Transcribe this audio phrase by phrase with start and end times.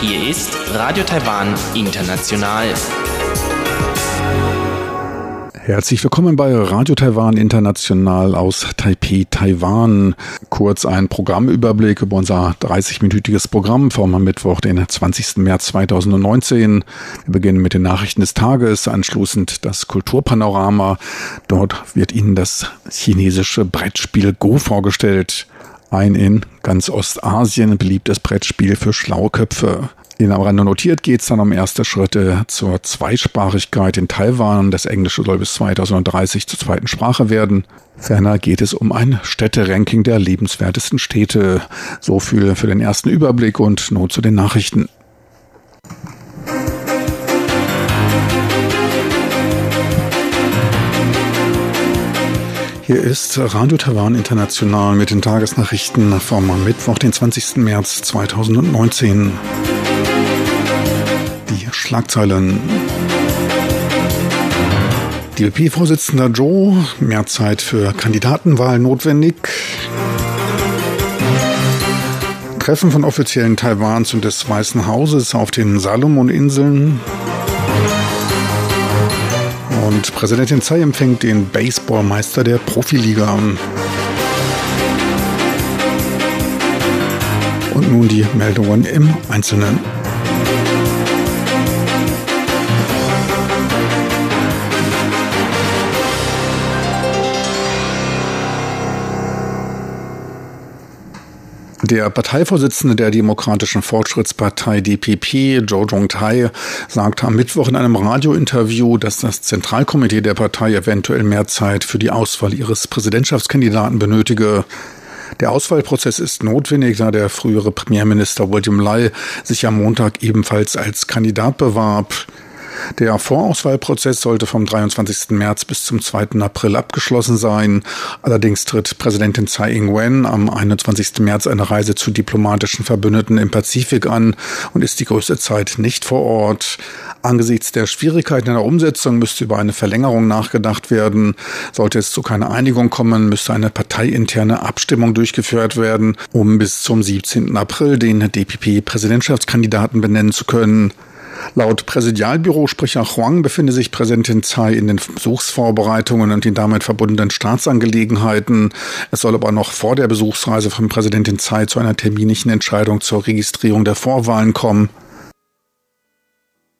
[0.00, 2.72] Hier ist Radio Taiwan International.
[5.66, 10.14] Herzlich willkommen bei Radio Taiwan International aus Taipei, Taiwan.
[10.48, 15.38] Kurz ein Programmüberblick über unser 30-minütiges Programm vom Mittwoch, den 20.
[15.38, 16.84] März 2019.
[17.24, 20.98] Wir beginnen mit den Nachrichten des Tages, anschließend das Kulturpanorama.
[21.48, 25.48] Dort wird Ihnen das chinesische Brettspiel Go vorgestellt.
[25.90, 29.30] Ein in ganz Ostasien beliebtes Brettspiel für schlaue
[30.18, 34.70] In am Rande notiert geht es dann um erste Schritte zur Zweisprachigkeit in Taiwan.
[34.70, 37.66] Das Englische soll bis 2030 zur zweiten Sprache werden.
[37.98, 41.60] Ferner geht es um ein Städteranking der lebenswertesten Städte.
[42.00, 44.88] So viel für den ersten Überblick und nun zu den Nachrichten.
[52.86, 57.56] Hier ist Radio Taiwan International mit den Tagesnachrichten vom Mittwoch, den 20.
[57.58, 59.32] März 2019.
[61.66, 62.60] Die Schlagzeilen.
[65.38, 69.34] DLP-Vorsitzender Joe, mehr Zeit für Kandidatenwahl notwendig.
[72.58, 77.00] Treffen von Offiziellen Taiwans und des Weißen Hauses auf den Salomon-Inseln.
[79.86, 83.38] Und Präsidentin Tsai empfängt den Baseballmeister der Profiliga.
[87.74, 89.95] Und nun die Meldungen im Einzelnen.
[101.88, 106.50] Der Parteivorsitzende der Demokratischen Fortschrittspartei DPP, Zhou Zhongtai,
[106.88, 112.00] sagte am Mittwoch in einem Radiointerview, dass das Zentralkomitee der Partei eventuell mehr Zeit für
[112.00, 114.64] die Auswahl ihres Präsidentschaftskandidaten benötige.
[115.38, 119.12] Der Auswahlprozess ist notwendig, da der frühere Premierminister William Lai
[119.44, 122.26] sich am Montag ebenfalls als Kandidat bewarb.
[122.98, 125.30] Der Vorauswahlprozess sollte vom 23.
[125.30, 126.40] März bis zum 2.
[126.40, 127.82] April abgeschlossen sein.
[128.22, 131.20] Allerdings tritt Präsidentin Tsai Ing-wen am 21.
[131.20, 134.36] März eine Reise zu diplomatischen Verbündeten im Pazifik an
[134.74, 136.78] und ist die größte Zeit nicht vor Ort.
[137.22, 141.34] Angesichts der Schwierigkeiten in der Umsetzung müsste über eine Verlängerung nachgedacht werden.
[141.72, 147.02] Sollte es zu keiner Einigung kommen, müsste eine parteiinterne Abstimmung durchgeführt werden, um bis zum
[147.02, 147.56] 17.
[147.56, 150.92] April den DPP-Präsidentschaftskandidaten benennen zu können.
[151.54, 158.72] Laut Präsidialbürosprecher Huang befinde sich Präsidentin Tsai in den Besuchsvorbereitungen und den damit verbundenen Staatsangelegenheiten.
[159.10, 163.26] Es soll aber noch vor der Besuchsreise von Präsidentin Tsai zu einer terminlichen Entscheidung zur
[163.26, 164.90] Registrierung der Vorwahlen kommen.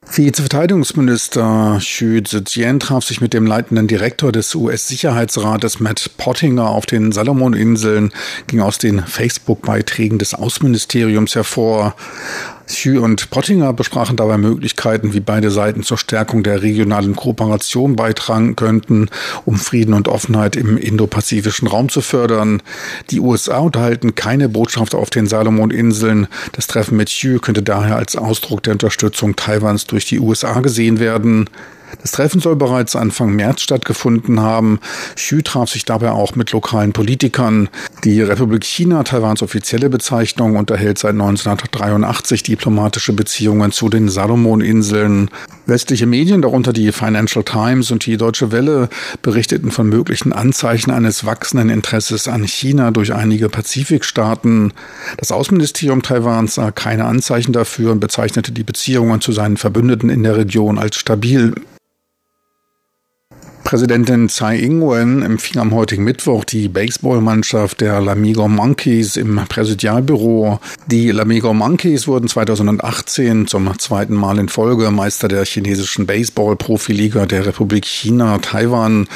[0.08, 7.12] Vizeverteidigungsminister Xu Zhejian traf sich mit dem leitenden Direktor des US-Sicherheitsrates Matt Pottinger auf den
[7.12, 8.12] Salomoninseln,
[8.46, 11.96] ging aus den Facebook-Beiträgen des Außenministeriums hervor.
[12.66, 18.56] Xu und Pottinger besprachen dabei Möglichkeiten, wie beide Seiten zur Stärkung der regionalen Kooperation beitragen
[18.56, 19.08] könnten,
[19.44, 22.62] um Frieden und Offenheit im indopazifischen Raum zu fördern.
[23.10, 26.26] Die USA unterhalten keine Botschaft auf den Salomoninseln.
[26.52, 30.98] Das Treffen mit Xu könnte daher als Ausdruck der Unterstützung Taiwans durch die USA gesehen
[30.98, 31.48] werden.
[32.02, 34.80] Das Treffen soll bereits Anfang März stattgefunden haben.
[35.16, 37.68] Xu traf sich dabei auch mit lokalen Politikern.
[38.04, 45.30] Die Republik China, Taiwans offizielle Bezeichnung, unterhält seit 1983 diplomatische Beziehungen zu den Salomoninseln.
[45.66, 48.88] Westliche Medien, darunter die Financial Times und die Deutsche Welle,
[49.22, 54.72] berichteten von möglichen Anzeichen eines wachsenden Interesses an China durch einige Pazifikstaaten.
[55.16, 60.22] Das Außenministerium Taiwans sah keine Anzeichen dafür und bezeichnete die Beziehungen zu seinen Verbündeten in
[60.22, 61.54] der Region als stabil.
[63.66, 70.60] Präsidentin Tsai Ing-wen empfing am heutigen Mittwoch die Baseballmannschaft der Lamigo Monkeys im Präsidialbüro.
[70.86, 77.44] Die Lamigo Monkeys wurden 2018 zum zweiten Mal in Folge Meister der chinesischen Baseball-Profiliga der
[77.44, 79.08] Republik China Taiwan.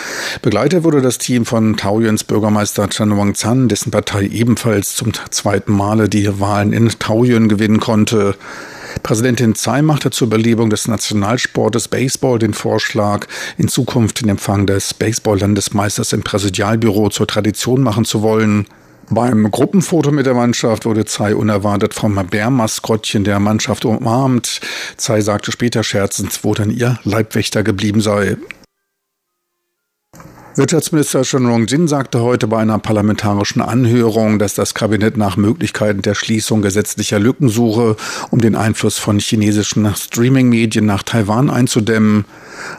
[0.42, 6.08] Begleitet wurde das Team von Taoyuans Bürgermeister Chen Wang-zhan, dessen Partei ebenfalls zum zweiten Male
[6.08, 8.34] die Wahlen in Taoyuan gewinnen konnte.
[9.02, 13.26] Präsidentin Tsai machte zur Belebung des Nationalsportes Baseball den Vorschlag,
[13.56, 18.66] in Zukunft den Empfang des Baseball-Landesmeisters im Präsidialbüro zur Tradition machen zu wollen.
[19.12, 24.60] Beim Gruppenfoto mit der Mannschaft wurde Tsai unerwartet vom Bärmaskottchen der Mannschaft umarmt.
[24.96, 28.36] Tsai sagte später scherzend, wo denn ihr Leibwächter geblieben sei.
[30.56, 36.16] Wirtschaftsminister Chen Rong-jin sagte heute bei einer parlamentarischen Anhörung, dass das Kabinett nach Möglichkeiten der
[36.16, 37.96] Schließung gesetzlicher Lücken suche,
[38.30, 42.24] um den Einfluss von chinesischen Streaming-Medien nach Taiwan einzudämmen.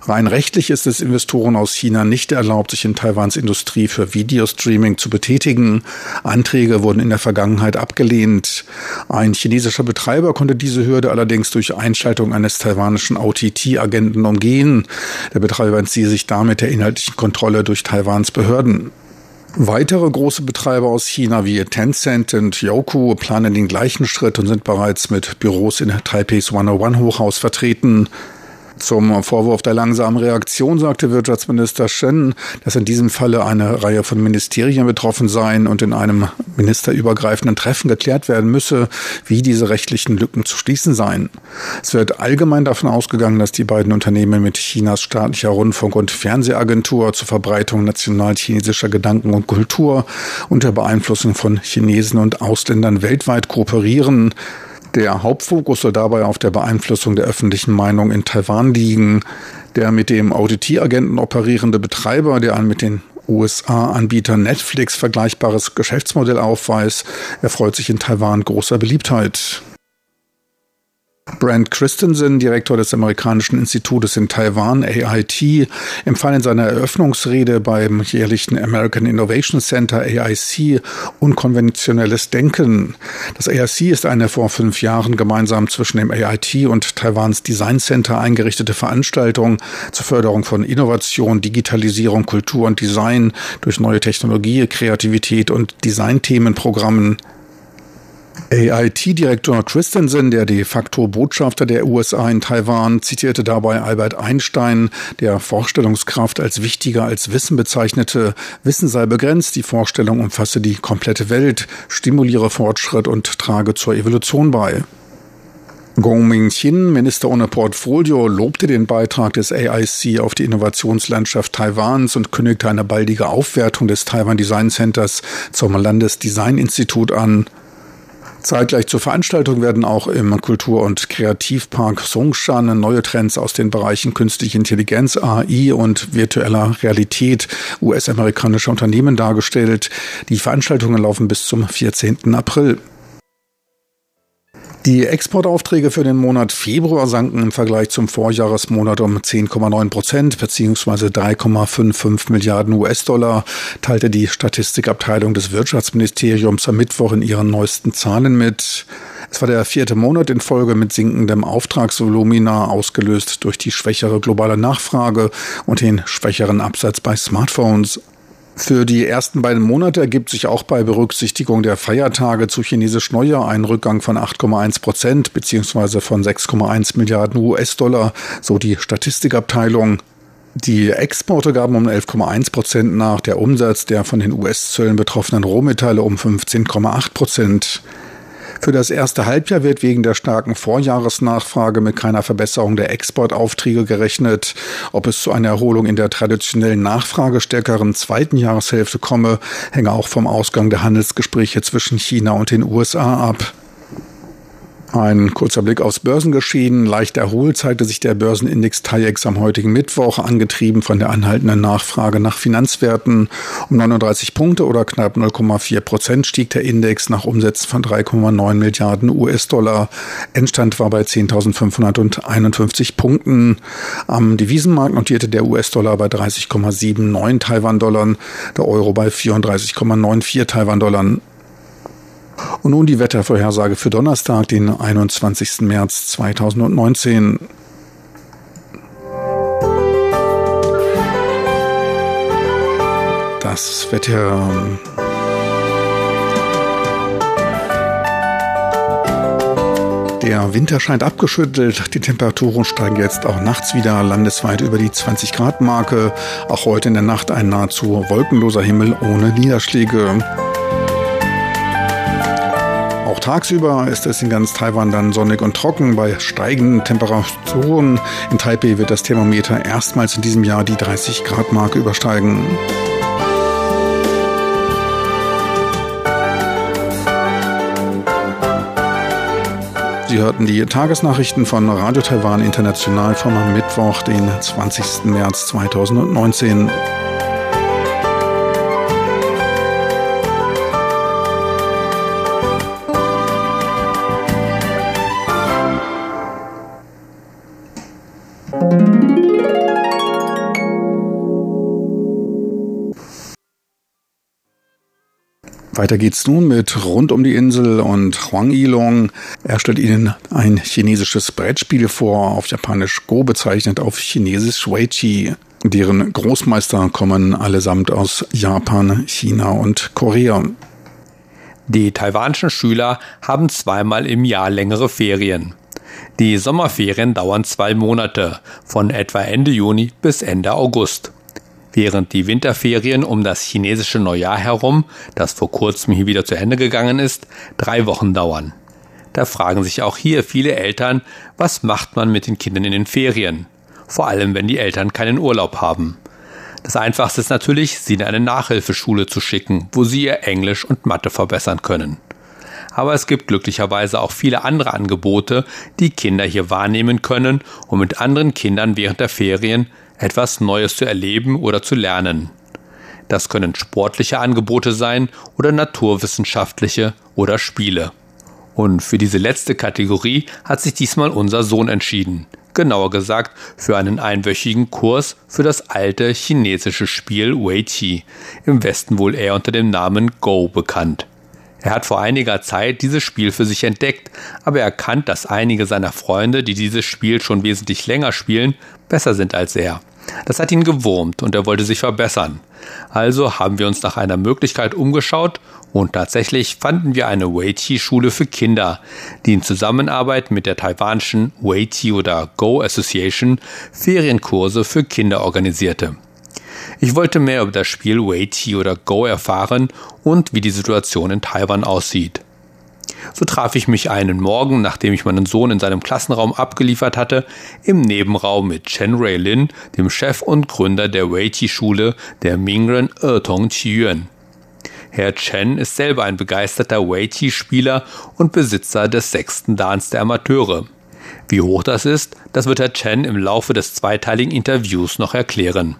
[0.03, 4.97] Rein rechtlich ist es Investoren aus China nicht erlaubt, sich in Taiwans Industrie für Videostreaming
[4.97, 5.83] zu betätigen.
[6.23, 8.65] Anträge wurden in der Vergangenheit abgelehnt.
[9.07, 14.87] Ein chinesischer Betreiber konnte diese Hürde allerdings durch Einschaltung eines taiwanischen OTT-Agenten umgehen.
[15.33, 18.91] Der Betreiber entziehe sich damit der inhaltlichen Kontrolle durch Taiwans Behörden.
[19.55, 24.63] Weitere große Betreiber aus China wie Tencent und Youku planen den gleichen Schritt und sind
[24.63, 28.07] bereits mit Büros in Taipeis 101 Hochhaus vertreten.
[28.81, 32.33] Zum Vorwurf der langsamen Reaktion sagte Wirtschaftsminister Shen,
[32.63, 37.89] dass in diesem Falle eine Reihe von Ministerien betroffen seien und in einem ministerübergreifenden Treffen
[37.89, 38.89] geklärt werden müsse,
[39.25, 41.29] wie diese rechtlichen Lücken zu schließen seien.
[41.83, 47.13] Es wird allgemein davon ausgegangen, dass die beiden Unternehmen mit Chinas staatlicher Rundfunk- und Fernsehagentur
[47.13, 50.05] zur Verbreitung national-chinesischer Gedanken und Kultur
[50.49, 54.33] unter Beeinflussung von Chinesen und Ausländern weltweit kooperieren.
[54.95, 59.21] Der Hauptfokus soll dabei auf der Beeinflussung der öffentlichen Meinung in Taiwan liegen.
[59.75, 67.05] Der mit dem OTT-Agenten operierende Betreiber, der ein mit den USA-Anbieter Netflix vergleichbares Geschäftsmodell aufweist,
[67.41, 69.61] erfreut sich in Taiwan großer Beliebtheit.
[71.39, 75.67] Brent Christensen, Direktor des amerikanischen Institutes in Taiwan, AIT,
[76.03, 80.81] empfahl in seiner Eröffnungsrede beim jährlichen American Innovation Center AIC
[81.19, 82.95] unkonventionelles Denken.
[83.35, 88.19] Das AIC ist eine vor fünf Jahren gemeinsam zwischen dem AIT und Taiwans Design Center
[88.19, 89.57] eingerichtete Veranstaltung
[89.91, 93.31] zur Förderung von Innovation, Digitalisierung, Kultur und Design
[93.61, 97.17] durch neue Technologie, Kreativität und Designthemenprogrammen.
[98.51, 104.89] AIT-Direktor Christensen, der de facto Botschafter der USA in Taiwan, zitierte dabei Albert Einstein,
[105.19, 108.33] der Vorstellungskraft als wichtiger als Wissen bezeichnete.
[108.63, 114.51] Wissen sei begrenzt, die Vorstellung umfasse die komplette Welt, stimuliere Fortschritt und trage zur Evolution
[114.51, 114.83] bei.
[115.95, 122.31] Gong Ming-Chin, Minister ohne Portfolio, lobte den Beitrag des AIC auf die Innovationslandschaft Taiwans und
[122.31, 127.45] kündigte eine baldige Aufwertung des Taiwan Design Centers zum Landesdesigninstitut an.
[128.43, 134.13] Zeitgleich zur Veranstaltung werden auch im Kultur- und Kreativpark Songshan neue Trends aus den Bereichen
[134.13, 137.47] künstliche Intelligenz, AI und virtueller Realität
[137.81, 139.89] US-amerikanischer Unternehmen dargestellt.
[140.29, 142.33] Die Veranstaltungen laufen bis zum 14.
[142.33, 142.79] April.
[144.87, 151.09] Die Exportaufträge für den Monat Februar sanken im Vergleich zum Vorjahresmonat um 10,9 Prozent bzw.
[151.09, 153.45] 3,55 Milliarden US-Dollar,
[153.83, 158.87] teilte die Statistikabteilung des Wirtschaftsministeriums am Mittwoch in ihren neuesten Zahlen mit.
[159.29, 164.57] Es war der vierte Monat in Folge mit sinkendem Auftragsvolumina, ausgelöst durch die schwächere globale
[164.57, 165.29] Nachfrage
[165.67, 168.01] und den schwächeren Absatz bei Smartphones.
[168.55, 173.47] Für die ersten beiden Monate ergibt sich auch bei Berücksichtigung der Feiertage zu chinesisch Neujahr
[173.47, 179.99] ein Rückgang von 8,1 Prozent beziehungsweise von 6,1 Milliarden US-Dollar, so die Statistikabteilung.
[180.53, 186.01] Die Exporte gaben um 11,1 Prozent nach, der Umsatz der von den US-Zöllen betroffenen Rohmetalle
[186.01, 187.81] um 15,8 Prozent.
[188.61, 194.53] Für das erste Halbjahr wird wegen der starken Vorjahresnachfrage mit keiner Verbesserung der Exportaufträge gerechnet.
[194.91, 199.39] Ob es zu einer Erholung in der traditionellen nachfragestärkeren zweiten Jahreshälfte komme,
[199.71, 203.51] hänge auch vom Ausgang der Handelsgespräche zwischen China und den USA ab.
[204.93, 206.85] Ein kurzer Blick aufs Börsengeschehen.
[206.85, 212.19] Leicht erholt zeigte sich der Börsenindex TAIEX am heutigen Mittwoch, angetrieben von der anhaltenden Nachfrage
[212.19, 213.29] nach Finanzwerten.
[213.69, 219.09] Um 39 Punkte oder knapp 0,4 Prozent stieg der Index nach Umsätzen von 3,9 Milliarden
[219.09, 219.87] US-Dollar.
[220.33, 223.57] Endstand war bei 10.551 Punkten.
[224.07, 228.15] Am Devisenmarkt notierte der US-Dollar bei 30,79 Taiwan-Dollar,
[228.57, 231.05] der Euro bei 34,94 Taiwan-Dollar.
[232.61, 235.61] Und nun die Wettervorhersage für Donnerstag, den 21.
[235.61, 237.39] März 2019.
[243.41, 244.49] Das Wetter.
[250.21, 251.95] Der Winter scheint abgeschüttelt.
[251.95, 256.13] Die Temperaturen steigen jetzt auch nachts wieder landesweit über die 20 Grad Marke.
[256.47, 260.19] Auch heute in der Nacht ein nahezu wolkenloser Himmel ohne Niederschläge.
[263.21, 265.95] Tagsüber ist es in ganz Taiwan dann sonnig und trocken.
[265.95, 267.99] Bei steigenden Temperaturen
[268.31, 272.43] in Taipei wird das Thermometer erstmals in diesem Jahr die 30 Grad Marke übersteigen.
[280.07, 285.05] Sie hörten die Tagesnachrichten von Radio Taiwan International vom Mittwoch, den 20.
[285.05, 286.69] März 2019.
[305.81, 309.11] Weiter geht's nun mit Rund um die Insel und Huang Yilong.
[309.43, 315.33] Er stellt Ihnen ein chinesisches Brettspiel vor, auf Japanisch Go bezeichnet, auf Chinesisch Weiqi.
[315.63, 320.43] Deren Großmeister kommen allesamt aus Japan, China und Korea.
[321.67, 325.55] Die taiwanischen Schüler haben zweimal im Jahr längere Ferien.
[326.19, 331.11] Die Sommerferien dauern zwei Monate, von etwa Ende Juni bis Ende August.
[331.73, 334.85] Während die Winterferien um das chinesische Neujahr herum,
[335.15, 338.53] das vor kurzem hier wieder zu Ende gegangen ist, drei Wochen dauern.
[339.13, 341.01] Da fragen sich auch hier viele Eltern,
[341.37, 343.45] was macht man mit den Kindern in den Ferien?
[343.87, 345.97] Vor allem, wenn die Eltern keinen Urlaub haben.
[346.63, 350.85] Das einfachste ist natürlich, sie in eine Nachhilfeschule zu schicken, wo sie ihr Englisch und
[350.85, 351.97] Mathe verbessern können.
[352.73, 355.45] Aber es gibt glücklicherweise auch viele andere Angebote,
[355.79, 359.67] die Kinder hier wahrnehmen können, um mit anderen Kindern während der Ferien
[360.01, 362.29] etwas Neues zu erleben oder zu lernen.
[363.07, 367.91] Das können sportliche Angebote sein oder naturwissenschaftliche oder Spiele.
[368.55, 373.99] Und für diese letzte Kategorie hat sich diesmal unser Sohn entschieden genauer gesagt für einen
[373.99, 378.03] einwöchigen Kurs für das alte chinesische Spiel Weiqi,
[378.45, 381.07] im Westen wohl eher unter dem Namen Go bekannt.
[381.63, 384.09] Er hat vor einiger Zeit dieses Spiel für sich entdeckt,
[384.43, 388.55] aber erkannt, dass einige seiner Freunde, die dieses Spiel schon wesentlich länger spielen,
[388.89, 389.79] besser sind als er.
[390.25, 392.39] Das hat ihn gewurmt und er wollte sich verbessern.
[392.89, 395.39] Also haben wir uns nach einer Möglichkeit umgeschaut
[395.73, 398.79] und tatsächlich fanden wir eine Weiqi-Schule für Kinder,
[399.25, 403.39] die in Zusammenarbeit mit der taiwanischen Weiqi oder Go Association
[403.71, 405.95] Ferienkurse für Kinder organisierte.
[406.79, 409.69] Ich wollte mehr über das Spiel Weiqi oder Go erfahren
[410.03, 412.21] und wie die Situation in Taiwan aussieht.
[413.13, 417.25] So traf ich mich einen Morgen, nachdem ich meinen Sohn in seinem Klassenraum abgeliefert hatte,
[417.63, 424.07] im Nebenraum mit Chen Ruilin, dem Chef und Gründer der Weiqi-Schule der Mingren Ertong Qiyuan.
[424.91, 427.85] Herr Chen ist selber ein begeisterter Weiqi-Spieler
[428.17, 430.65] und Besitzer des sechsten Dans der Amateure.
[431.29, 435.77] Wie hoch das ist, das wird Herr Chen im Laufe des zweiteiligen Interviews noch erklären.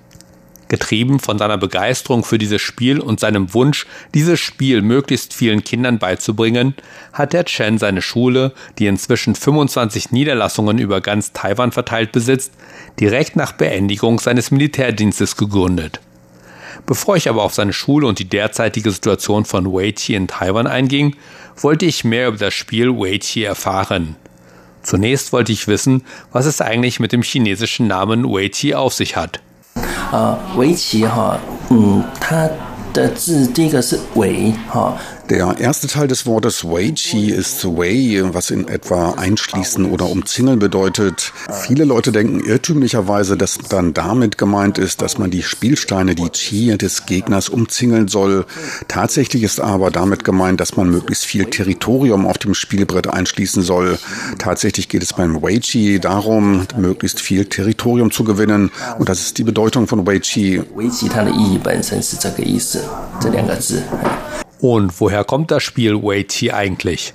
[0.72, 6.00] Getrieben von seiner Begeisterung für dieses Spiel und seinem Wunsch, dieses Spiel möglichst vielen Kindern
[6.00, 6.76] beizubringen,
[7.12, 12.54] hat der Chen seine Schule, die inzwischen 25 Niederlassungen über ganz Taiwan verteilt besitzt,
[13.02, 16.00] direkt nach Beendigung seines Militärdienstes gegründet.
[16.86, 21.18] Bevor ich aber auf seine Schule und die derzeitige Situation von Weiqi in Taiwan einging,
[21.58, 24.16] wollte ich mehr über das Spiel Weiqi erfahren.
[24.84, 29.42] Zunächst wollte ich wissen, was es eigentlich mit dem chinesischen Namen Weiqi auf sich hat.
[30.12, 31.38] 啊，围棋哈，
[31.70, 32.48] 嗯，它
[32.94, 34.94] 的字第一个是围哈
[35.31, 41.33] ，Der erste Teil des Wortes Weiqi ist Wei, was in etwa einschließen oder umzingeln bedeutet.
[41.63, 46.77] Viele Leute denken irrtümlicherweise, dass dann damit gemeint ist, dass man die Spielsteine, die Qi
[46.79, 48.47] des Gegners umzingeln soll.
[48.87, 53.99] Tatsächlich ist aber damit gemeint, dass man möglichst viel Territorium auf dem Spielbrett einschließen soll.
[54.39, 58.71] Tatsächlich geht es beim Weiqi darum, möglichst viel Territorium zu gewinnen.
[58.99, 60.63] Und das ist die Bedeutung von Weiqi.
[60.75, 62.85] Weiqi 它的意义本身是这个意思，
[63.21, 63.83] 这两个字。
[64.62, 67.14] Und woher kommt das Spiel Weiqi eigentlich?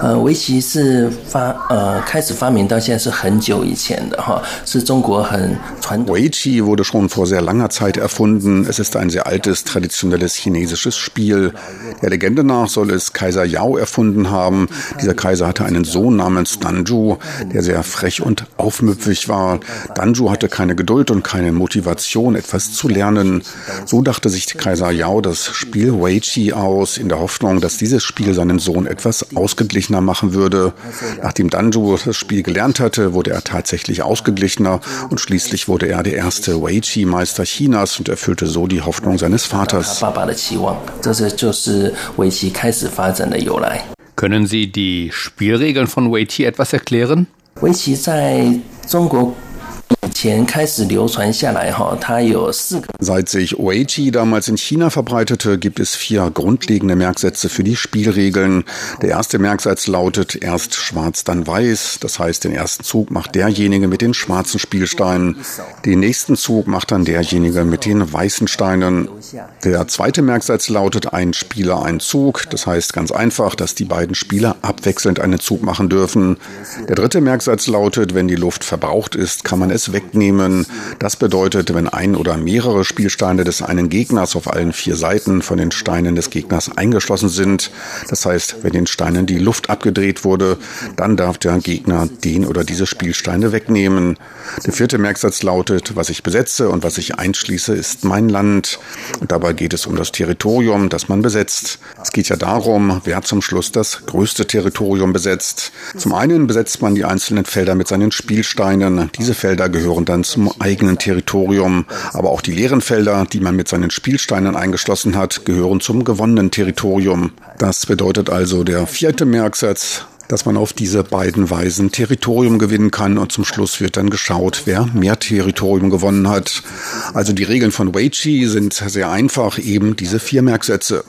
[0.00, 6.16] 呃，围棋是发呃开始发明到现在是很久以前的哈，是中国很传统。
[6.16, 8.64] Weiqi wurde schon vor sehr langer Zeit erfunden.
[8.64, 11.52] Es ist ein sehr altes, traditionelles chinesisches Spiel.
[12.00, 14.68] Der Legende nach soll es Kaiser Yao erfunden haben.
[15.00, 17.16] Dieser Kaiser hatte einen Sohn namens Danju,
[17.52, 19.58] der sehr frech und aufmüpfig war.
[19.96, 23.42] Danju hatte keine Geduld und keine Motivation, etwas zu lernen.
[23.84, 28.32] So dachte sich Kaiser Yao das Spiel Weiqi aus, in der Hoffnung, dass dieses Spiel
[28.32, 30.72] seinem Sohn etwas ausgeglichen ausgeglichener machen würde.
[31.22, 34.80] Nachdem Danju das Spiel gelernt hatte, wurde er tatsächlich ausgeglichener
[35.10, 40.02] und schließlich wurde er der erste Weiqi-Meister Chinas und erfüllte so die Hoffnung seines Vaters.
[44.16, 47.26] Können Sie die Spielregeln von Weiqi etwas erklären?
[47.60, 48.50] 围棋在
[48.88, 49.32] 中国
[52.99, 58.63] Seit sich Weiqi damals in China verbreitete, gibt es vier grundlegende Merksätze für die Spielregeln.
[59.03, 61.99] Der erste Merksatz lautet erst schwarz, dann weiß.
[62.01, 65.37] Das heißt, den ersten Zug macht derjenige mit den schwarzen Spielsteinen.
[65.85, 69.09] Den nächsten Zug macht dann derjenige mit den weißen Steinen.
[69.63, 72.49] Der zweite Merksatz lautet ein Spieler, ein Zug.
[72.49, 76.37] Das heißt ganz einfach, dass die beiden Spieler abwechselnd einen Zug machen dürfen.
[76.89, 80.65] Der dritte Merksatz lautet, wenn die Luft verbraucht ist, kann man es weg wegnehmen.
[80.99, 85.57] Das bedeutet, wenn ein oder mehrere Spielsteine des einen Gegners auf allen vier Seiten von
[85.57, 87.71] den Steinen des Gegners eingeschlossen sind,
[88.09, 90.57] das heißt, wenn den Steinen die Luft abgedreht wurde,
[90.95, 94.17] dann darf der Gegner den oder diese Spielsteine wegnehmen.
[94.65, 98.79] Der vierte Merksatz lautet, was ich besetze und was ich einschließe, ist mein Land.
[99.19, 101.79] Und dabei geht es um das Territorium, das man besetzt.
[102.01, 105.71] Es geht ja darum, wer zum Schluss das größte Territorium besetzt.
[105.97, 109.11] Zum einen besetzt man die einzelnen Felder mit seinen Spielsteinen.
[109.17, 111.85] Diese Felder gehören dann zum eigenen Territorium.
[112.13, 116.51] Aber auch die leeren Felder, die man mit seinen Spielsteinen eingeschlossen hat, gehören zum gewonnenen
[116.51, 117.31] Territorium.
[117.57, 123.17] Das bedeutet also der vierte Merksatz, dass man auf diese beiden Weisen Territorium gewinnen kann
[123.17, 126.63] und zum Schluss wird dann geschaut, wer mehr Territorium gewonnen hat.
[127.13, 131.03] Also die Regeln von Weichi sind sehr einfach, eben diese vier Merksätze.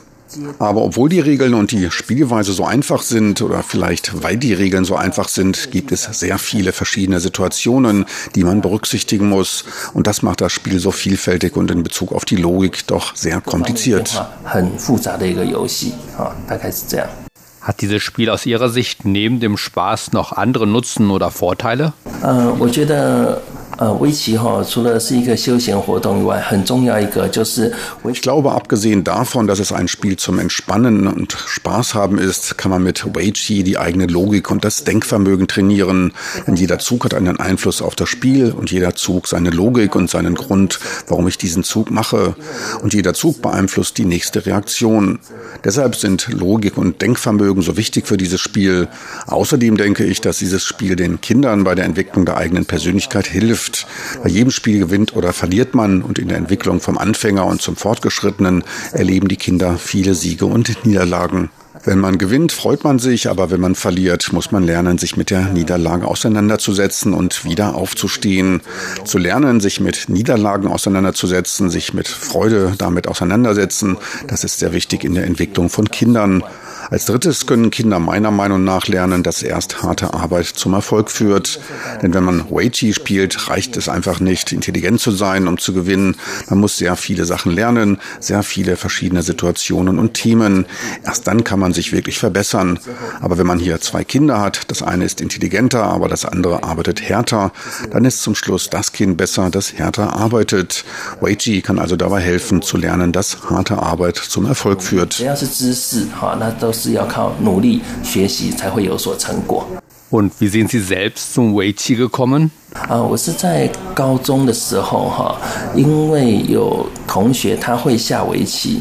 [0.59, 4.85] Aber obwohl die Regeln und die Spielweise so einfach sind oder vielleicht weil die Regeln
[4.85, 9.65] so einfach sind, gibt es sehr viele verschiedene Situationen, die man berücksichtigen muss.
[9.93, 13.41] Und das macht das Spiel so vielfältig und in Bezug auf die Logik doch sehr
[13.41, 14.23] kompliziert.
[17.61, 21.93] Hat dieses Spiel aus Ihrer Sicht neben dem Spaß noch andere Nutzen oder Vorteile?
[27.57, 32.57] Äh, ich glaube, abgesehen davon, dass es ein Spiel zum Entspannen und Spaß haben ist,
[32.57, 36.11] kann man mit Weiqi die eigene Logik und das Denkvermögen trainieren.
[36.45, 40.09] Denn jeder Zug hat einen Einfluss auf das Spiel und jeder Zug seine Logik und
[40.09, 42.35] seinen Grund, warum ich diesen Zug mache.
[42.81, 45.19] Und jeder Zug beeinflusst die nächste Reaktion.
[45.63, 48.89] Deshalb sind Logik und Denkvermögen so wichtig für dieses Spiel.
[49.27, 53.68] Außerdem denke ich, dass dieses Spiel den Kindern bei der Entwicklung der eigenen Persönlichkeit hilft
[53.69, 53.87] hilft.
[54.23, 57.75] Bei jedem Spiel gewinnt oder verliert man und in der Entwicklung vom Anfänger und zum
[57.75, 61.49] Fortgeschrittenen erleben die Kinder viele Siege und Niederlagen.
[61.85, 65.29] Wenn man gewinnt, freut man sich, aber wenn man verliert, muss man lernen, sich mit
[65.29, 68.61] der Niederlage auseinanderzusetzen und wieder aufzustehen.
[69.05, 73.95] Zu lernen, sich mit Niederlagen auseinanderzusetzen, sich mit Freude damit auseinandersetzen,
[74.27, 76.43] das ist sehr wichtig in der Entwicklung von Kindern.
[76.91, 81.59] Als drittes können Kinder meiner Meinung nach lernen, dass erst harte Arbeit zum Erfolg führt.
[82.01, 86.15] Denn wenn man Weichi spielt, reicht es einfach nicht, intelligent zu sein, um zu gewinnen.
[86.49, 90.65] Man muss sehr viele Sachen lernen, sehr viele verschiedene Situationen und Themen.
[91.05, 92.79] Erst dann kann man sich wirklich verbessern.
[93.21, 97.07] Aber wenn man hier zwei Kinder hat, das eine ist intelligenter, aber das andere arbeitet
[97.07, 97.51] härter,
[97.91, 100.85] dann ist zum Schluss das Kind besser, das härter arbeitet.
[101.21, 105.19] Weichi kann also dabei helfen, zu lernen, dass harte Arbeit zum Erfolg führt.
[106.78, 109.66] 是要靠努力学习才会有所成果。
[110.10, 112.50] Und wie sind Sie selbst zum Weiqi gekommen?
[112.88, 115.36] 啊，我是在高中的时候哈，
[115.74, 118.80] 因为有同学他会下围棋，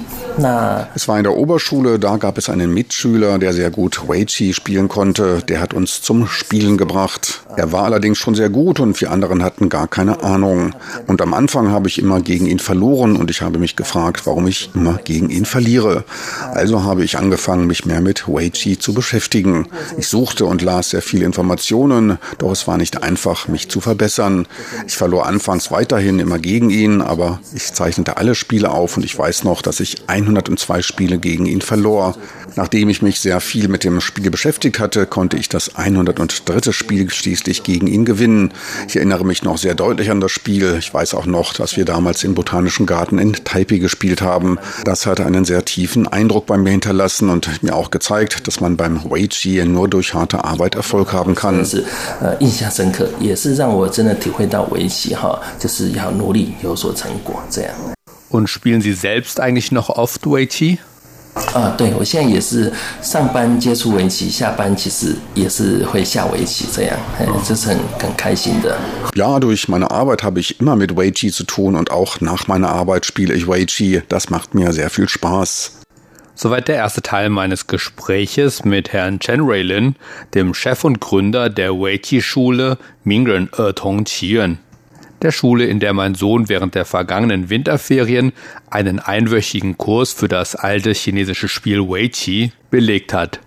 [0.96, 4.88] es war in der Oberschule, da gab es einen Mitschüler, der sehr gut Weichi spielen
[4.88, 5.44] konnte.
[5.44, 7.44] Der hat uns zum Spielen gebracht.
[7.56, 10.74] Er war allerdings schon sehr gut und wir anderen hatten gar keine Ahnung.
[11.06, 14.48] Und am Anfang habe ich immer gegen ihn verloren und ich habe mich gefragt, warum
[14.48, 16.04] ich immer gegen ihn verliere.
[16.56, 19.68] Also habe ich angefangen, mich mehr mit Weichi zu beschäftigen.
[20.00, 24.48] Ich suchte und las sehr viele Informationen, doch es war nicht einfach, mich zu verbessern.
[24.88, 29.18] Ich verlor anfangs weiterhin immer gegen ihn, aber ich zeichnete alle Spiele auf und ich
[29.18, 32.16] weiß noch, dass ich 102 Spiele gegen ihn verlor.
[32.56, 36.72] Nachdem ich mich sehr viel mit dem Spiel beschäftigt hatte, konnte ich das 103.
[36.72, 38.54] Spiel schließlich gegen ihn gewinnen.
[38.88, 40.76] Ich erinnere mich noch sehr deutlich an das Spiel.
[40.78, 44.60] Ich weiß auch noch, dass wir damals im Botanischen Garten in Taipei gespielt haben.
[44.86, 48.78] Das hatte einen sehr tiefen Eindruck bei mir hinterlassen und mir auch gezeigt, dass man
[48.78, 51.66] beim Weiqi nur durch harte Arbeit Erfolg haben kann.
[52.40, 57.72] 印象深刻，也是 让我真的体会到围棋哈，就是要努力有所成果这样。
[58.30, 60.80] und spielen Sie selbst eigentlich noch oft Weiqi?
[61.54, 68.78] 啊，对，我现在也是上班接触围棋，下班其实也是会下围棋，这样，哎，这是很很开心的。
[69.16, 73.06] Ja, durch meine Arbeit habe ich immer mit Weiqi zu tun und auch nach meiner Arbeit
[73.06, 74.04] spiele ich Weiqi.
[74.10, 75.72] Das macht mir sehr viel Spaß.
[76.41, 79.97] Soweit der erste Teil meines Gespräches mit Herrn Chen Ruilin,
[80.35, 84.59] dem Chef und Gründer der Weiqi-Schule Mingren Ertong Qiyuan
[85.21, 88.33] der Schule, in der mein Sohn während der vergangenen Winterferien
[88.71, 93.41] einen einwöchigen Kurs für das alte chinesische Spiel Weiqi belegt hat.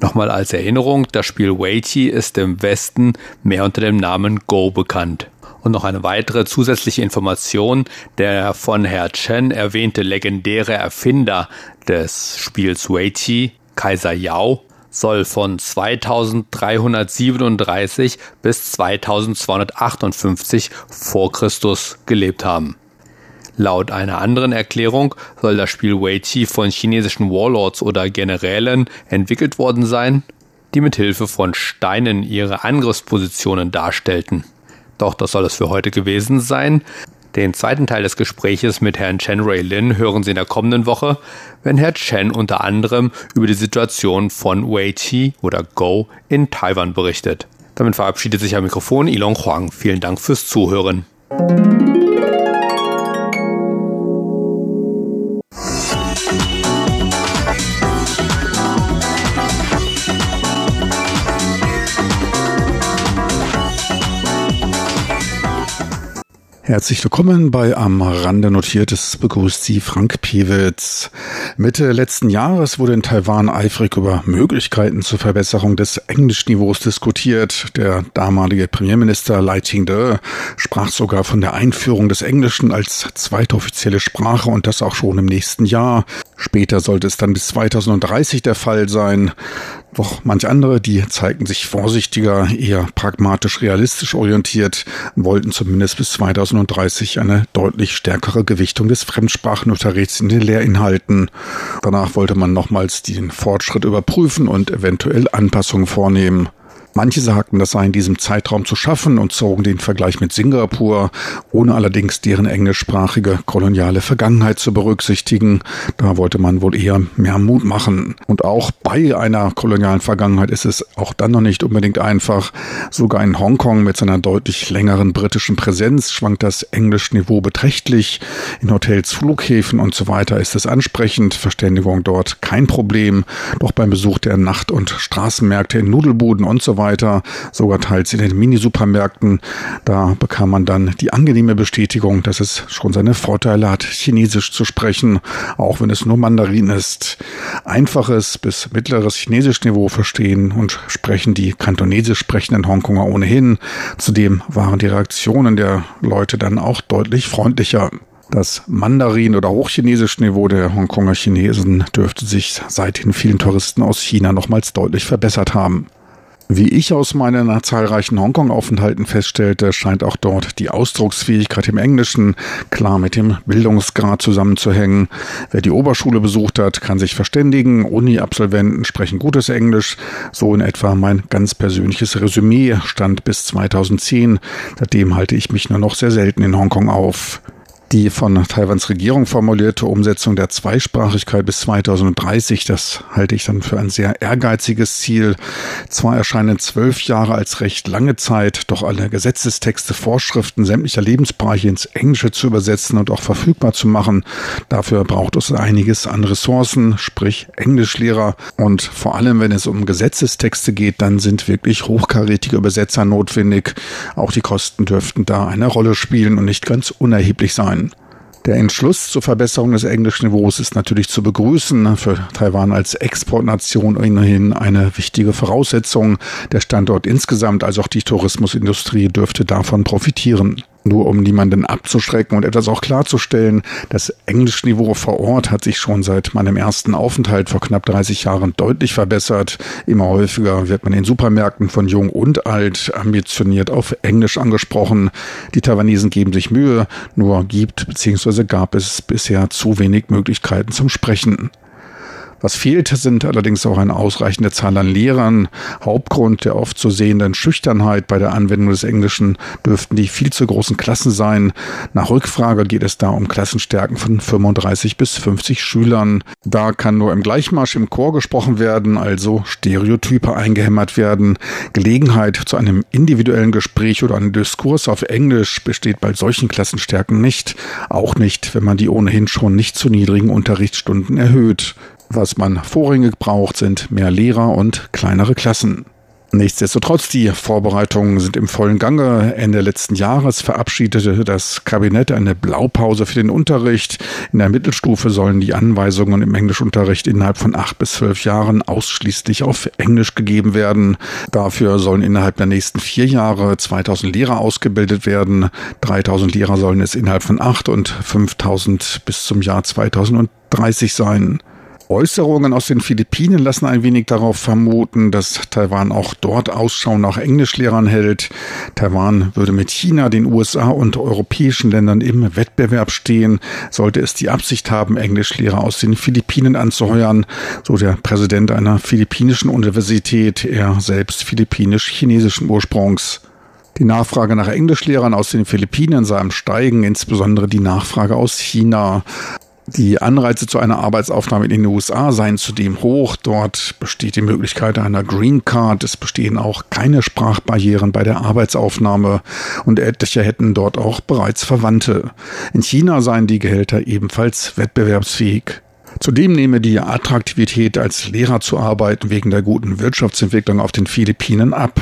[0.00, 5.28] Nochmal als Erinnerung, das Spiel Weiqi ist im Westen mehr unter dem Namen Go bekannt.
[5.62, 7.84] Und noch eine weitere zusätzliche Information,
[8.16, 11.48] der von Herr Chen erwähnte legendäre Erfinder
[11.88, 22.76] des Spiels Weiqi, Kaiser Yao, soll von 2337 bis 2258 vor Christus gelebt haben.
[23.56, 29.84] Laut einer anderen Erklärung soll das Spiel Weiqi von chinesischen Warlords oder Generälen entwickelt worden
[29.84, 30.22] sein,
[30.74, 34.44] die mit Hilfe von Steinen ihre Angriffspositionen darstellten.
[34.96, 36.84] Doch das soll es für heute gewesen sein.
[37.36, 40.86] Den zweiten Teil des Gespräches mit Herrn Chen Ray Lin hören Sie in der kommenden
[40.86, 41.18] Woche,
[41.62, 47.46] wenn Herr Chen unter anderem über die Situation von Weiqi oder Go in Taiwan berichtet.
[47.74, 49.70] Damit verabschiedet sich am Mikrofon Ilon Huang.
[49.70, 51.04] Vielen Dank fürs Zuhören.
[66.68, 71.10] Herzlich willkommen bei Am Rande Notiertes begrüßt Sie Frank Piewitz.
[71.56, 77.74] Mitte letzten Jahres wurde in Taiwan eifrig über Möglichkeiten zur Verbesserung des Englischniveaus diskutiert.
[77.78, 80.18] Der damalige Premierminister Lai Ching-de
[80.58, 85.16] sprach sogar von der Einführung des Englischen als zweite offizielle Sprache und das auch schon
[85.16, 86.04] im nächsten Jahr.
[86.36, 89.32] Später sollte es dann bis 2030 der Fall sein.
[89.98, 94.84] Doch manch andere, die zeigten sich vorsichtiger, eher pragmatisch realistisch orientiert,
[95.16, 101.32] wollten zumindest bis 2030 eine deutlich stärkere Gewichtung des Fremdsprachenunterrichts in den Lehrinhalten.
[101.82, 106.48] Danach wollte man nochmals den Fortschritt überprüfen und eventuell Anpassungen vornehmen.
[106.98, 111.12] Manche sagten, das sei in diesem Zeitraum zu schaffen und zogen den Vergleich mit Singapur,
[111.52, 115.60] ohne allerdings deren englischsprachige koloniale Vergangenheit zu berücksichtigen.
[115.96, 118.16] Da wollte man wohl eher mehr Mut machen.
[118.26, 122.52] Und auch bei einer kolonialen Vergangenheit ist es auch dann noch nicht unbedingt einfach.
[122.90, 128.20] Sogar in Hongkong mit seiner deutlich längeren britischen Präsenz schwankt das Englischniveau beträchtlich.
[128.60, 131.34] In Hotels, Flughäfen und so weiter ist es ansprechend.
[131.34, 133.24] Verständigung dort kein Problem.
[133.60, 136.87] Doch beim Besuch der Nacht- und Straßenmärkte in Nudelbuden und so weiter,
[137.52, 139.40] sogar teils in den Minisupermärkten.
[139.84, 144.64] Da bekam man dann die angenehme Bestätigung, dass es schon seine Vorteile hat, Chinesisch zu
[144.64, 145.20] sprechen,
[145.56, 147.18] auch wenn es nur Mandarin ist.
[147.64, 153.58] Einfaches bis mittleres Chinesischniveau verstehen und sprechen die kantonesisch sprechenden Hongkonger ohnehin.
[153.96, 157.90] Zudem waren die Reaktionen der Leute dann auch deutlich freundlicher.
[158.30, 164.32] Das Mandarin- oder Hochchinesisch-Niveau der Hongkonger Chinesen dürfte sich seit den vielen Touristen aus China
[164.32, 165.86] nochmals deutlich verbessert haben.
[166.50, 172.36] Wie ich aus meinen zahlreichen Hongkong-Aufenthalten feststellte, scheint auch dort die Ausdrucksfähigkeit im Englischen
[172.70, 175.08] klar mit dem Bildungsgrad zusammenzuhängen.
[175.50, 177.84] Wer die Oberschule besucht hat, kann sich verständigen.
[177.84, 179.98] Uni-Absolventen sprechen gutes Englisch.
[180.32, 184.38] So in etwa mein ganz persönliches Resümee stand bis 2010.
[184.78, 187.42] Seitdem halte ich mich nur noch sehr selten in Hongkong auf.
[187.92, 193.78] Die von Taiwans Regierung formulierte Umsetzung der Zweisprachigkeit bis 2030, das halte ich dann für
[193.78, 195.36] ein sehr ehrgeiziges Ziel.
[195.88, 201.86] Zwar erscheinen zwölf Jahre als recht lange Zeit, doch alle Gesetzestexte, Vorschriften sämtlicher Lebensbereiche ins
[201.86, 204.22] Englische zu übersetzen und auch verfügbar zu machen,
[204.68, 208.36] dafür braucht es einiges an Ressourcen, sprich Englischlehrer.
[208.58, 213.74] Und vor allem, wenn es um Gesetzestexte geht, dann sind wirklich hochkarätige Übersetzer notwendig.
[214.14, 217.77] Auch die Kosten dürften da eine Rolle spielen und nicht ganz unerheblich sein.
[218.48, 221.98] Der Entschluss zur Verbesserung des Englischniveaus ist natürlich zu begrüßen.
[221.98, 226.16] Für Taiwan als Exportnation ohnehin eine wichtige Voraussetzung.
[226.50, 230.62] Der Standort insgesamt, als auch die Tourismusindustrie dürfte davon profitieren.
[230.88, 236.02] Nur um niemanden abzuschrecken und etwas auch klarzustellen, das Englischniveau vor Ort hat sich schon
[236.02, 239.58] seit meinem ersten Aufenthalt vor knapp 30 Jahren deutlich verbessert.
[239.86, 245.10] Immer häufiger wird man in Supermärkten von jung und alt ambitioniert auf Englisch angesprochen.
[245.54, 248.44] Die Taiwanesen geben sich Mühe, nur gibt bzw.
[248.44, 251.50] gab es bisher zu wenig Möglichkeiten zum Sprechen.
[252.40, 255.48] Was fehlt, sind allerdings auch eine ausreichende Zahl an Lehrern.
[255.84, 260.46] Hauptgrund der oft zu sehenden Schüchternheit bei der Anwendung des Englischen dürften die viel zu
[260.46, 261.52] großen Klassen sein.
[261.94, 266.22] Nach Rückfrage geht es da um Klassenstärken von 35 bis 50 Schülern.
[266.44, 271.38] Da kann nur im Gleichmarsch im Chor gesprochen werden, also Stereotype eingehämmert werden.
[271.72, 277.56] Gelegenheit zu einem individuellen Gespräch oder einem Diskurs auf Englisch besteht bei solchen Klassenstärken nicht.
[277.88, 281.74] Auch nicht, wenn man die ohnehin schon nicht zu niedrigen Unterrichtsstunden erhöht.
[282.10, 285.84] Was man vorrangig braucht, sind mehr Lehrer und kleinere Klassen.
[286.30, 289.34] Nichtsdestotrotz, die Vorbereitungen sind im vollen Gange.
[289.36, 294.04] Ende letzten Jahres verabschiedete das Kabinett eine Blaupause für den Unterricht.
[294.30, 299.42] In der Mittelstufe sollen die Anweisungen im Englischunterricht innerhalb von acht bis zwölf Jahren ausschließlich
[299.42, 300.98] auf Englisch gegeben werden.
[301.30, 305.48] Dafür sollen innerhalb der nächsten vier Jahre 2000 Lehrer ausgebildet werden.
[305.80, 311.40] 3000 Lehrer sollen es innerhalb von acht und 5000 bis zum Jahr 2030 sein.
[311.90, 317.16] Äußerungen aus den Philippinen lassen ein wenig darauf vermuten, dass Taiwan auch dort Ausschau nach
[317.16, 318.28] Englischlehrern hält.
[318.74, 324.28] Taiwan würde mit China, den USA und europäischen Ländern im Wettbewerb stehen, sollte es die
[324.28, 327.24] Absicht haben, Englischlehrer aus den Philippinen anzuheuern,
[327.66, 333.22] so der Präsident einer philippinischen Universität, er selbst philippinisch-chinesischen Ursprungs.
[333.78, 339.04] Die Nachfrage nach Englischlehrern aus den Philippinen sei am Steigen, insbesondere die Nachfrage aus China.
[339.76, 343.16] Die Anreize zu einer Arbeitsaufnahme in den USA seien zudem hoch.
[343.16, 345.84] Dort besteht die Möglichkeit einer Green Card.
[345.84, 349.20] Es bestehen auch keine Sprachbarrieren bei der Arbeitsaufnahme
[349.66, 352.10] und etliche hätten dort auch bereits Verwandte.
[352.54, 355.60] In China seien die Gehälter ebenfalls wettbewerbsfähig.
[356.00, 361.52] Zudem nehme die Attraktivität als Lehrer zu arbeiten wegen der guten Wirtschaftsentwicklung auf den Philippinen
[361.52, 361.80] ab.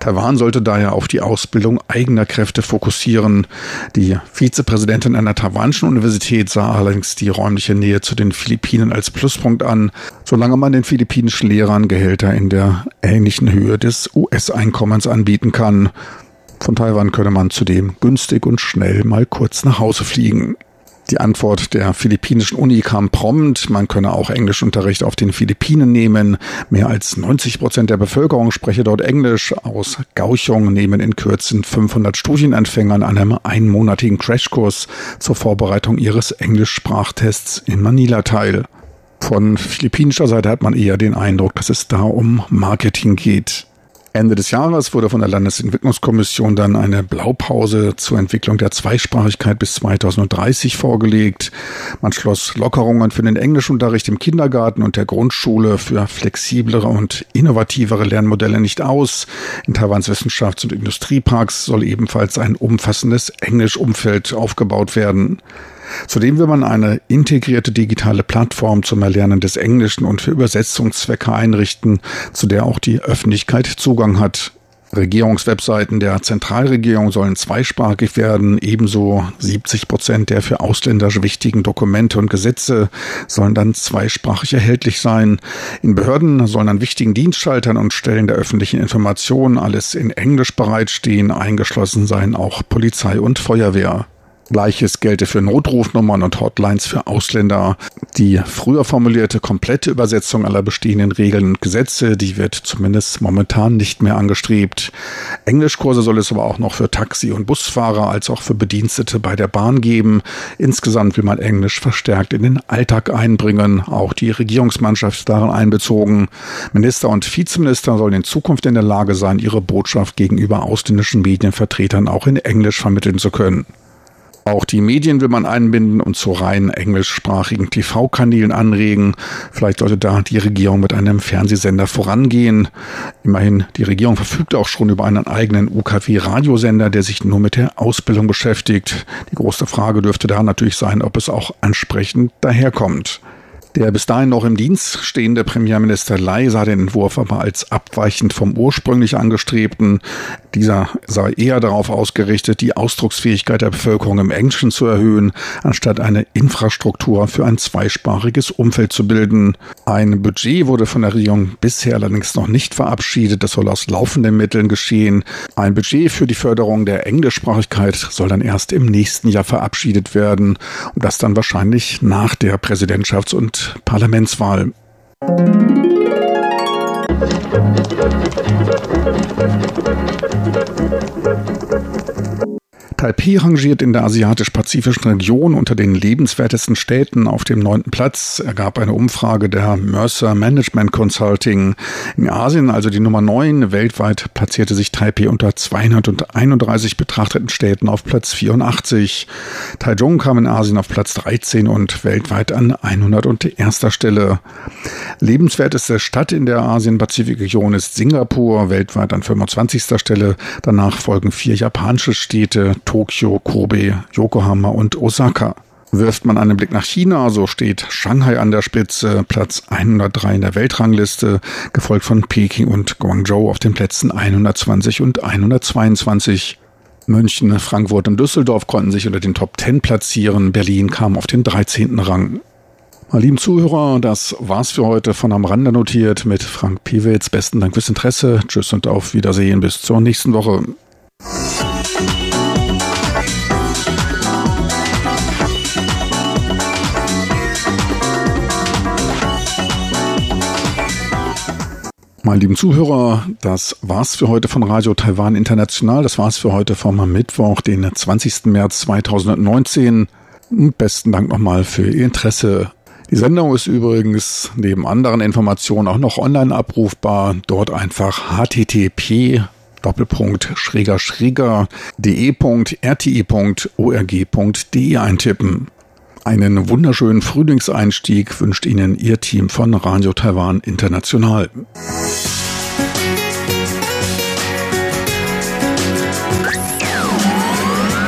[0.00, 3.46] Taiwan sollte daher auf die Ausbildung eigener Kräfte fokussieren.
[3.94, 9.62] Die Vizepräsidentin einer taiwanischen Universität sah allerdings die räumliche Nähe zu den Philippinen als Pluspunkt
[9.62, 9.90] an,
[10.24, 15.90] solange man den philippinischen Lehrern Gehälter in der ähnlichen Höhe des US-Einkommens anbieten kann.
[16.60, 20.56] Von Taiwan könne man zudem günstig und schnell mal kurz nach Hause fliegen.
[21.10, 23.70] Die Antwort der philippinischen Uni kam prompt.
[23.70, 26.36] Man könne auch Englischunterricht auf den Philippinen nehmen.
[26.68, 29.54] Mehr als 90 Prozent der Bevölkerung spreche dort Englisch.
[29.62, 34.86] Aus Gauchung nehmen in Kürze 500 Studienanfänger an einem einmonatigen Crashkurs
[35.18, 38.64] zur Vorbereitung ihres Englischsprachtests in Manila teil.
[39.20, 43.66] Von philippinischer Seite hat man eher den Eindruck, dass es da um Marketing geht.
[44.12, 49.74] Ende des Jahres wurde von der Landesentwicklungskommission dann eine Blaupause zur Entwicklung der Zweisprachigkeit bis
[49.74, 51.52] 2030 vorgelegt.
[52.00, 58.04] Man schloss Lockerungen für den Englischunterricht im Kindergarten und der Grundschule für flexiblere und innovativere
[58.04, 59.26] Lernmodelle nicht aus.
[59.66, 65.40] In Taiwans Wissenschafts- und Industrieparks soll ebenfalls ein umfassendes Englischumfeld aufgebaut werden.
[66.06, 72.00] Zudem will man eine integrierte digitale Plattform zum Erlernen des Englischen und für Übersetzungszwecke einrichten,
[72.32, 74.52] zu der auch die Öffentlichkeit Zugang hat.
[74.96, 78.58] Regierungswebseiten der Zentralregierung sollen zweisprachig werden.
[78.58, 82.88] Ebenso 70 Prozent der für Ausländer wichtigen Dokumente und Gesetze
[83.26, 85.40] sollen dann zweisprachig erhältlich sein.
[85.82, 91.30] In Behörden sollen an wichtigen Dienstschaltern und Stellen der öffentlichen Information alles in Englisch bereitstehen.
[91.30, 94.06] Eingeschlossen seien auch Polizei und Feuerwehr.
[94.50, 97.76] Gleiches gelte für Notrufnummern und Hotlines für Ausländer.
[98.16, 104.02] Die früher formulierte komplette Übersetzung aller bestehenden Regeln und Gesetze, die wird zumindest momentan nicht
[104.02, 104.92] mehr angestrebt.
[105.44, 109.36] Englischkurse soll es aber auch noch für Taxi- und Busfahrer als auch für Bedienstete bei
[109.36, 110.22] der Bahn geben.
[110.56, 113.80] Insgesamt will man Englisch verstärkt in den Alltag einbringen.
[113.82, 116.28] Auch die Regierungsmannschaft ist darin einbezogen.
[116.72, 122.08] Minister und Vizeminister sollen in Zukunft in der Lage sein, ihre Botschaft gegenüber ausländischen Medienvertretern
[122.08, 123.66] auch in Englisch vermitteln zu können.
[124.48, 129.14] Auch die Medien will man einbinden und zu rein englischsprachigen TV-Kanälen anregen.
[129.52, 132.68] Vielleicht sollte da die Regierung mit einem Fernsehsender vorangehen.
[133.22, 137.78] Immerhin, die Regierung verfügt auch schon über einen eigenen UKW-Radiosender, der sich nur mit der
[137.78, 139.04] Ausbildung beschäftigt.
[139.30, 143.20] Die große Frage dürfte da natürlich sein, ob es auch ansprechend daherkommt.
[143.78, 148.32] Der bis dahin noch im Dienst stehende Premierminister Lai sah den Entwurf aber als abweichend
[148.32, 150.00] vom ursprünglich angestrebten.
[150.52, 155.30] Dieser sei eher darauf ausgerichtet, die Ausdrucksfähigkeit der Bevölkerung im Englischen zu erhöhen,
[155.62, 159.56] anstatt eine Infrastruktur für ein zweisprachiges Umfeld zu bilden.
[159.86, 163.44] Ein Budget wurde von der Regierung bisher allerdings noch nicht verabschiedet.
[163.44, 165.22] Das soll aus laufenden Mitteln geschehen.
[165.54, 170.58] Ein Budget für die Förderung der Englischsprachigkeit soll dann erst im nächsten Jahr verabschiedet werden
[170.96, 174.72] und das dann wahrscheinlich nach der Präsidentschafts- und Parlamentswahl.
[182.98, 188.76] Taipei rangiert in der asiatisch-pazifischen Region unter den lebenswertesten Städten auf dem neunten Platz, ergab
[188.76, 191.76] eine Umfrage der Mercer Management Consulting.
[192.16, 198.02] In Asien, also die Nummer neun, weltweit platzierte sich Taipei unter 231 betrachteten Städten auf
[198.02, 199.28] Platz 84.
[199.78, 203.86] Taichung kam in Asien auf Platz 13 und weltweit an 101.
[203.90, 204.40] Stelle.
[205.20, 209.84] Lebenswerteste Stadt in der Asien-Pazifik-Region ist Singapur, weltweit an 25.
[210.00, 210.34] Stelle.
[210.62, 215.54] Danach folgen vier japanische Städte, Tokio, Kobe, Yokohama und Osaka.
[215.92, 220.40] Wirft man einen Blick nach China, so steht Shanghai an der Spitze, Platz 103 in
[220.40, 221.42] der Weltrangliste,
[221.74, 226.58] gefolgt von Peking und Guangzhou auf den Plätzen 120 und 122.
[227.06, 231.44] München, Frankfurt und Düsseldorf konnten sich unter den Top 10 platzieren, Berlin kam auf den
[231.44, 231.98] 13.
[231.98, 232.40] Rang.
[233.12, 237.28] Meine lieben Zuhörer, das war's für heute von am Rande notiert mit Frank Piewitz.
[237.28, 238.40] Besten Dank fürs Interesse.
[238.48, 239.60] Tschüss und auf Wiedersehen.
[239.60, 240.62] Bis zur nächsten Woche.
[252.28, 256.02] Meine lieben Zuhörer, das war's für heute von Radio Taiwan International.
[256.02, 258.44] Das war's für heute vom Mittwoch, den 20.
[258.44, 260.08] März 2019.
[260.50, 262.70] Besten Dank nochmal für Ihr Interesse.
[263.10, 267.34] Die Sendung ist übrigens neben anderen Informationen auch noch online abrufbar.
[267.46, 269.44] Dort einfach http
[269.80, 275.68] Doppelpunkt schräger schräger de.rti.org.de eintippen.
[276.28, 281.48] Einen wunderschönen Frühlingseinstieg wünscht Ihnen Ihr Team von Radio Taiwan International.